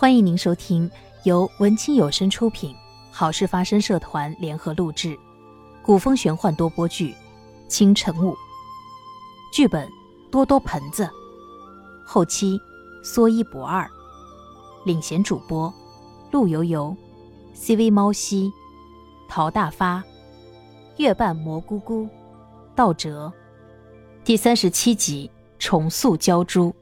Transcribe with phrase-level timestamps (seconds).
[0.00, 0.88] 欢迎您收听
[1.24, 2.72] 由文清有声出品、
[3.10, 5.18] 好事发生社团联合录制、
[5.82, 7.10] 古风玄幻多播剧
[7.66, 8.30] 《清晨雾》，
[9.52, 9.88] 剧本
[10.30, 11.10] 多多盆子，
[12.06, 12.56] 后期
[13.02, 13.90] 说一不二，
[14.84, 15.74] 领衔主播
[16.30, 16.96] 陆游游、
[17.52, 18.52] CV 猫西、
[19.28, 20.00] 陶大发、
[20.98, 22.08] 月半蘑菇菇、
[22.76, 23.32] 道哲，
[24.22, 25.28] 第三十七集
[25.58, 26.72] 重塑鲛珠。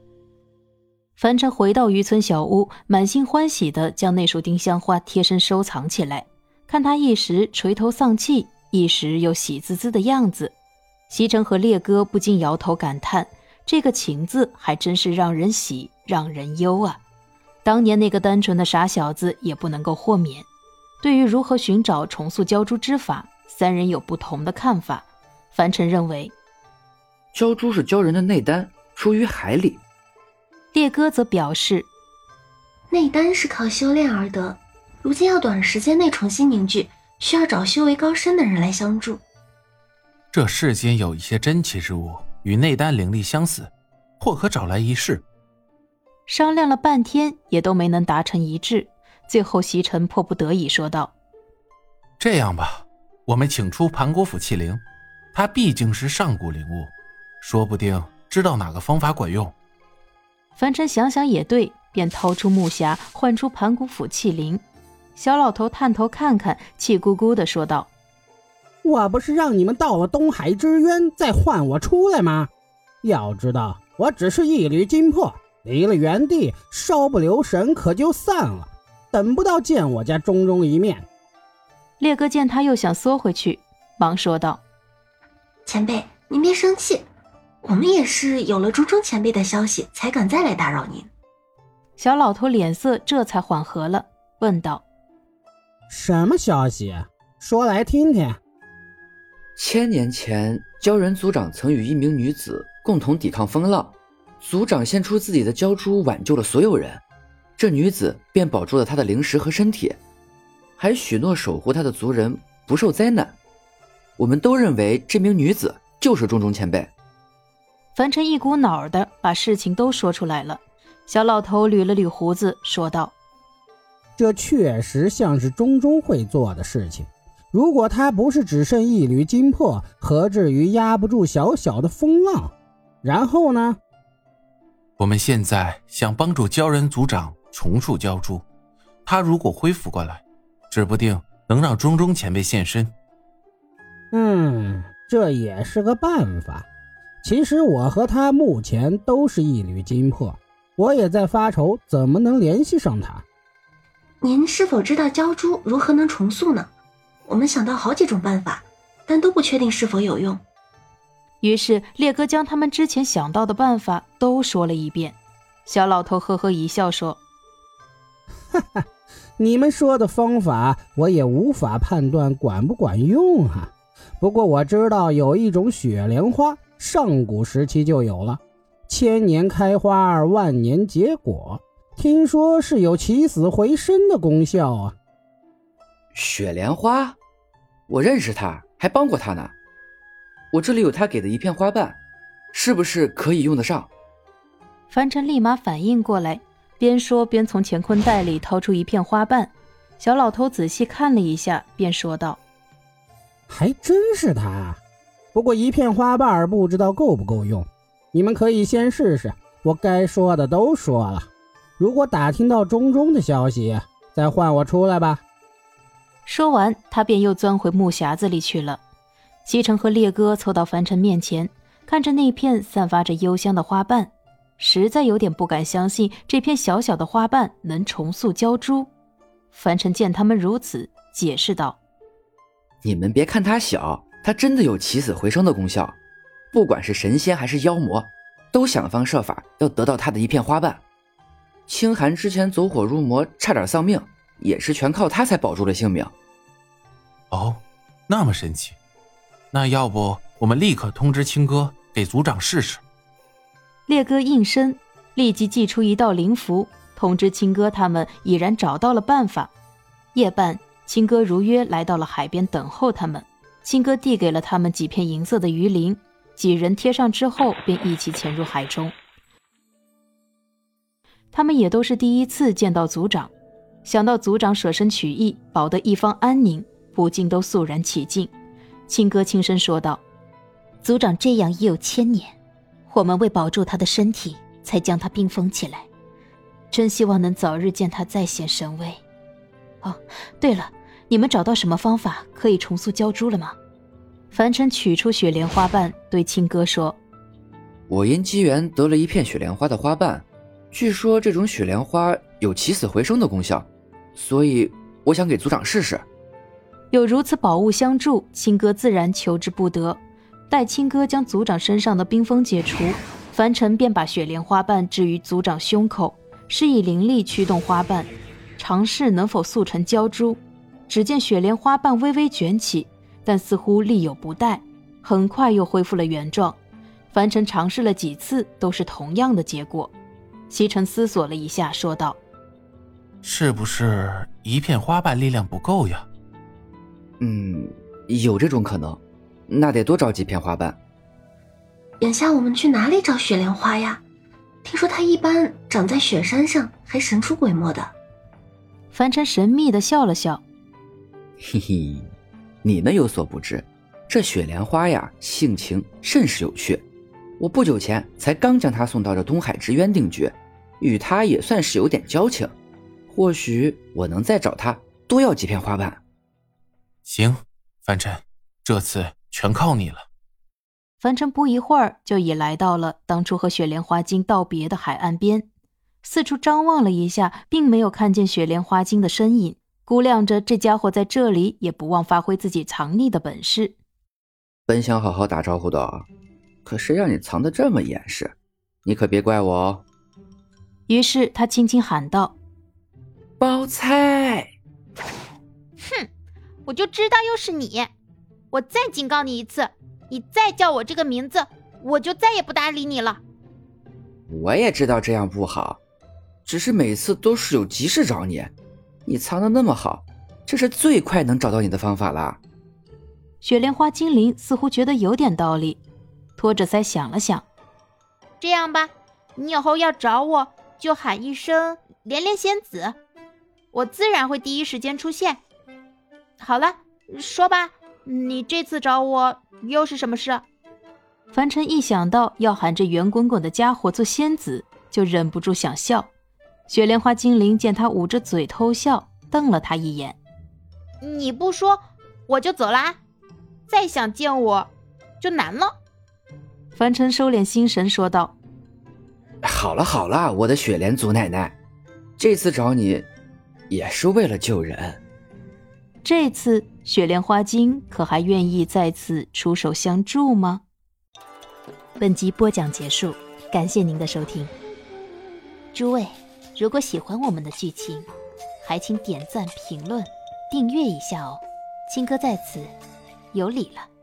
[1.17, 6.23] 樊城回到渔村小屋，满心欢喜地将那束丁香花贴身收藏起来。
[6.67, 10.51] 看他一时垂头丧气，一时又喜滋滋的样子，
[11.09, 13.25] 西城和烈哥不禁摇头感叹：
[13.65, 16.99] 这个情字还真是让人喜，让人忧啊！
[17.63, 20.43] 当年那个单纯的傻小子也不能够豁免。
[21.01, 25.03] 对于如何寻找重塑鲛珠之法，三人有不同的看法。
[25.51, 26.31] 樊城认为，
[27.35, 29.79] 鲛珠是鲛人的内丹，出于海里。
[30.77, 31.83] 烈哥则表示，
[32.91, 34.55] 内丹是靠修炼而得，
[35.01, 39.17] 如今要短时间内重新凝聚，需要找修为高深的人来相助。
[40.31, 43.67] 这世间有一些珍奇之物与内丹灵力相似，
[44.19, 45.19] 或可找来一试。
[46.27, 48.87] 商量了半天，也都没能达成一致。
[49.27, 51.11] 最后，席尘迫不得已说道
[52.19, 52.85] ：“这样吧，
[53.25, 54.77] 我们请出盘古斧器灵，
[55.33, 56.85] 它毕竟是上古灵物，
[57.41, 59.51] 说不定知道哪个方法管用。”
[60.57, 64.59] 樊尘想想也对，便掏出木匣，唤出盘古斧器灵。
[65.13, 67.87] 小老头探头看看，气咕咕的说道
[68.83, 72.49] ：“我不是让你们到了东海之渊再唤我出来吗？
[73.03, 75.31] 要知道，我只是一缕金魄，
[75.63, 78.67] 离了原地，稍不留神可就散了，
[79.11, 81.03] 等不到见我家中中一面。”
[81.99, 83.59] 烈哥见他又想缩回去，
[83.99, 84.59] 忙说道
[85.65, 87.01] ：“前辈，您别生气。”
[87.69, 91.03] 我们也是有了钟钟前辈的消息，才敢再来打扰您。
[91.97, 94.05] 小老头脸色这才缓和了，
[94.39, 94.81] 问道
[95.91, 96.93] ：“什么消息？
[97.39, 98.33] 说来听听。”
[99.59, 103.91] 千年前，鲛人族长曾与一名女子共同抵抗风浪，
[104.39, 106.97] 族长献出自己的鲛珠，挽救了所有人。
[107.57, 109.93] 这女子便保住了他的灵石和身体，
[110.77, 113.27] 还许诺守护他的族人不受灾难。
[114.15, 116.87] 我们都认为这名女子就是钟钟前辈。
[117.97, 120.59] 樊尘一股脑儿的把事情都说出来了。
[121.07, 123.11] 小老头捋了捋胡子，说道
[124.15, 127.03] ：“这确实像是中中会做的事情。
[127.49, 132.51] 如果他不是只剩一缕金魄，何至于压不住小小的风浪？
[133.01, 133.75] 然后呢？
[134.97, 138.39] 我们现在想帮助鲛人族长重塑鲛珠，
[139.03, 140.23] 他如果恢复过来，
[140.69, 141.19] 指不定
[141.49, 142.87] 能让中中前辈现身。
[144.11, 146.63] 嗯，这也是个办法。”
[147.23, 150.33] 其实我和他目前都是一缕金魄，
[150.77, 153.21] 我也在发愁怎么能联系上他。
[154.21, 156.65] 您是否知道鲛珠如何能重塑呢？
[157.25, 158.63] 我们想到好几种办法，
[159.05, 160.37] 但都不确定是否有用。
[161.41, 165.13] 于是烈哥将他们之前想到的办法都说了一遍。
[165.65, 167.17] 小老头呵呵一笑说
[168.49, 168.85] ：“哈哈，
[169.35, 173.69] 你们说的方法我也无法判断管不管用啊。
[174.21, 178.39] 不过我知道有一种雪莲花。”上古时期就有了，
[178.87, 181.59] 千年开花，万年结果，
[181.95, 184.93] 听说是有起死回生的功效啊。
[186.13, 187.15] 雪莲花，
[187.87, 189.49] 我认识他，还帮过他呢。
[190.53, 191.93] 我这里有他给的一片花瓣，
[192.53, 193.87] 是不是可以用得上？
[194.89, 196.39] 樊尘立马反应过来，
[196.77, 199.49] 边说边从乾坤袋里掏出一片花瓣。
[199.99, 202.37] 小老头仔细看了一下，便说道
[203.47, 204.75] ：“还真是他。”
[205.37, 207.63] 不过一片花瓣不知道够不够用，
[208.11, 209.31] 你们可以先试试。
[209.61, 211.21] 我该说的都说了，
[211.77, 213.79] 如果打听到中中的消息，
[214.15, 215.21] 再换我出来吧。
[216.25, 218.79] 说完，他便又钻回木匣子里去了。
[219.45, 221.47] 西城和烈哥凑到凡尘面前，
[221.85, 224.09] 看着那片散发着幽香的花瓣，
[224.57, 228.83] 实在有点不敢相信这片小小的花瓣能重塑鲛珠。
[229.51, 231.77] 凡尘见他们如此，解释道
[232.81, 235.95] ：“你们别看它小。”他真的有起死回生的功效，
[236.51, 238.05] 不管是神仙还是妖魔，
[238.51, 240.77] 都想方设法要得到他的一片花瓣。
[241.65, 243.97] 清寒之前走火入魔，差点丧命，
[244.39, 246.05] 也是全靠他才保住了性命。
[247.29, 247.55] 哦，
[248.05, 248.73] 那么神奇，
[249.49, 252.79] 那要不我们立刻通知青哥给族长试试？
[253.85, 254.75] 烈哥应声，
[255.13, 259.49] 立即祭出一道灵符，通知青哥他们已然找到了办法。
[260.15, 263.23] 夜半，青哥如约来到了海边等候他们。
[263.67, 265.93] 青哥递给了他们几片银色的鱼鳞，
[266.35, 268.89] 几人贴上之后，便一起潜入海中。
[271.33, 273.29] 他们也都是第一次见到族长，
[273.83, 278.25] 想到族长舍身取义，保得一方安宁，不禁都肃然起敬。
[278.87, 279.99] 青哥轻声说道
[280.81, 282.25] ：“族长这样已有千年，
[282.93, 285.81] 我们为保住他的身体，才将他冰封起来。
[286.71, 288.89] 真希望能早日见他再现神威。
[289.81, 289.93] 哦，
[290.39, 290.71] 对了，
[291.07, 293.51] 你们找到什么方法可以重塑鲛珠了吗？”
[294.29, 296.93] 凡尘取出雪莲花瓣，对青哥说
[297.87, 300.23] ：“我因机缘得了一片雪莲花的花瓣，
[300.69, 303.65] 据说这种雪莲花有起死回生的功效，
[304.13, 304.69] 所以
[305.03, 305.99] 我想给族长试试。”
[306.91, 309.97] 有如此宝物相助，青哥自然求之不得。
[310.49, 312.83] 待青哥将族长身上的冰封解除，
[313.31, 316.15] 凡尘便把雪莲花瓣置于族长胸口，
[316.47, 318.05] 示意灵力驱动花瓣，
[318.57, 320.37] 尝试能否速成鲛珠。
[320.87, 322.87] 只见雪莲花瓣微微卷起，
[323.23, 324.61] 但似乎力有不逮，
[325.01, 326.53] 很快又恢复了原状。
[327.11, 329.89] 凡尘尝试了几次，都是同样的结果。
[330.49, 332.15] 西城思索了一下，说道
[333.21, 336.05] ：“是不是一片花瓣力量不够呀？”
[337.19, 337.67] 嗯，
[338.07, 338.97] 有这种可能，
[339.47, 340.77] 那得多找几片花瓣。
[342.01, 343.99] 眼下我们去哪里找雪莲花呀？
[344.63, 347.83] 听说它一般长在雪山上，还神出鬼没的。
[348.91, 350.41] 凡尘神秘的笑了笑，
[351.39, 351.95] 嘿嘿，
[352.63, 353.63] 你们有所不知，
[354.09, 356.81] 这雪莲花呀，性情甚是有趣。
[357.39, 360.31] 我不久前才刚将它送到这东海之渊定居，
[360.79, 362.49] 与它也算是有点交情。
[363.07, 366.03] 或许我能再找它多要几片花瓣。
[367.03, 367.35] 行，
[367.83, 368.15] 凡尘，
[368.63, 369.97] 这次全靠你了。
[370.99, 375.51] 凡尘不一会儿就已来到了当初和雪莲花精道别的海岸边，
[376.01, 379.57] 四处张望了一下，并没有看见雪莲花精的身影，
[379.87, 383.77] 估量着这家伙在这里也不忘发挥自己藏匿的本事。
[384.65, 385.89] 本想好好打招呼的，
[386.61, 388.29] 可谁让你藏得这么严实？
[388.83, 389.85] 你可别怪我哦。
[390.87, 392.35] 于是他轻轻喊道
[393.39, 394.45] ：“包菜。”
[395.79, 396.09] 哼
[396.65, 397.81] 我就知道又是你！
[398.49, 399.69] 我再警告你一次，
[400.11, 401.39] 你再叫我这个名字，
[401.81, 403.17] 我就再也不搭理你了。
[404.29, 405.79] 我也知道这样不好，
[406.43, 408.45] 只是每次都是有急事找你，
[409.09, 410.03] 你藏的那么好，
[410.45, 412.37] 这是最快能找到你的方法了。
[413.39, 415.77] 雪莲花精灵似乎觉得有点道理，
[416.35, 417.41] 托着腮想了想，
[418.37, 418.89] 这样吧，
[419.35, 422.93] 你以后要找我就喊一声“连连仙子”，
[423.71, 425.37] 我自然会第一时间出现。
[426.37, 426.75] 好了，
[427.17, 427.69] 说吧，
[428.03, 430.41] 你这次找我又是什么事？
[431.31, 436.05] 凡尘一想到要喊这圆滚滚的家伙做仙子，就忍不住想笑。
[436.67, 440.15] 雪莲花精灵见他捂着嘴偷笑，瞪了他一眼
[441.01, 441.79] ：“你不说，
[442.27, 442.95] 我就走啦！
[443.67, 444.67] 再想见我，
[445.21, 445.67] 就难了。”
[446.75, 448.37] 凡尘收敛心神，说道
[449.41, 451.57] ：“好了好了，我的雪莲祖奶奶，
[452.17, 453.03] 这次找你，
[453.69, 455.01] 也是为了救人。”
[456.03, 460.61] 这次雪莲花精可还愿意再次出手相助吗？
[461.99, 463.13] 本集播讲结束，
[463.51, 464.47] 感谢您的收听。
[465.73, 466.05] 诸位，
[466.59, 468.03] 如果喜欢我们的剧情，
[468.65, 470.03] 还请点赞、评论、
[470.49, 471.39] 订阅一下哦。
[471.93, 472.59] 青哥在此
[473.33, 473.96] 有礼了。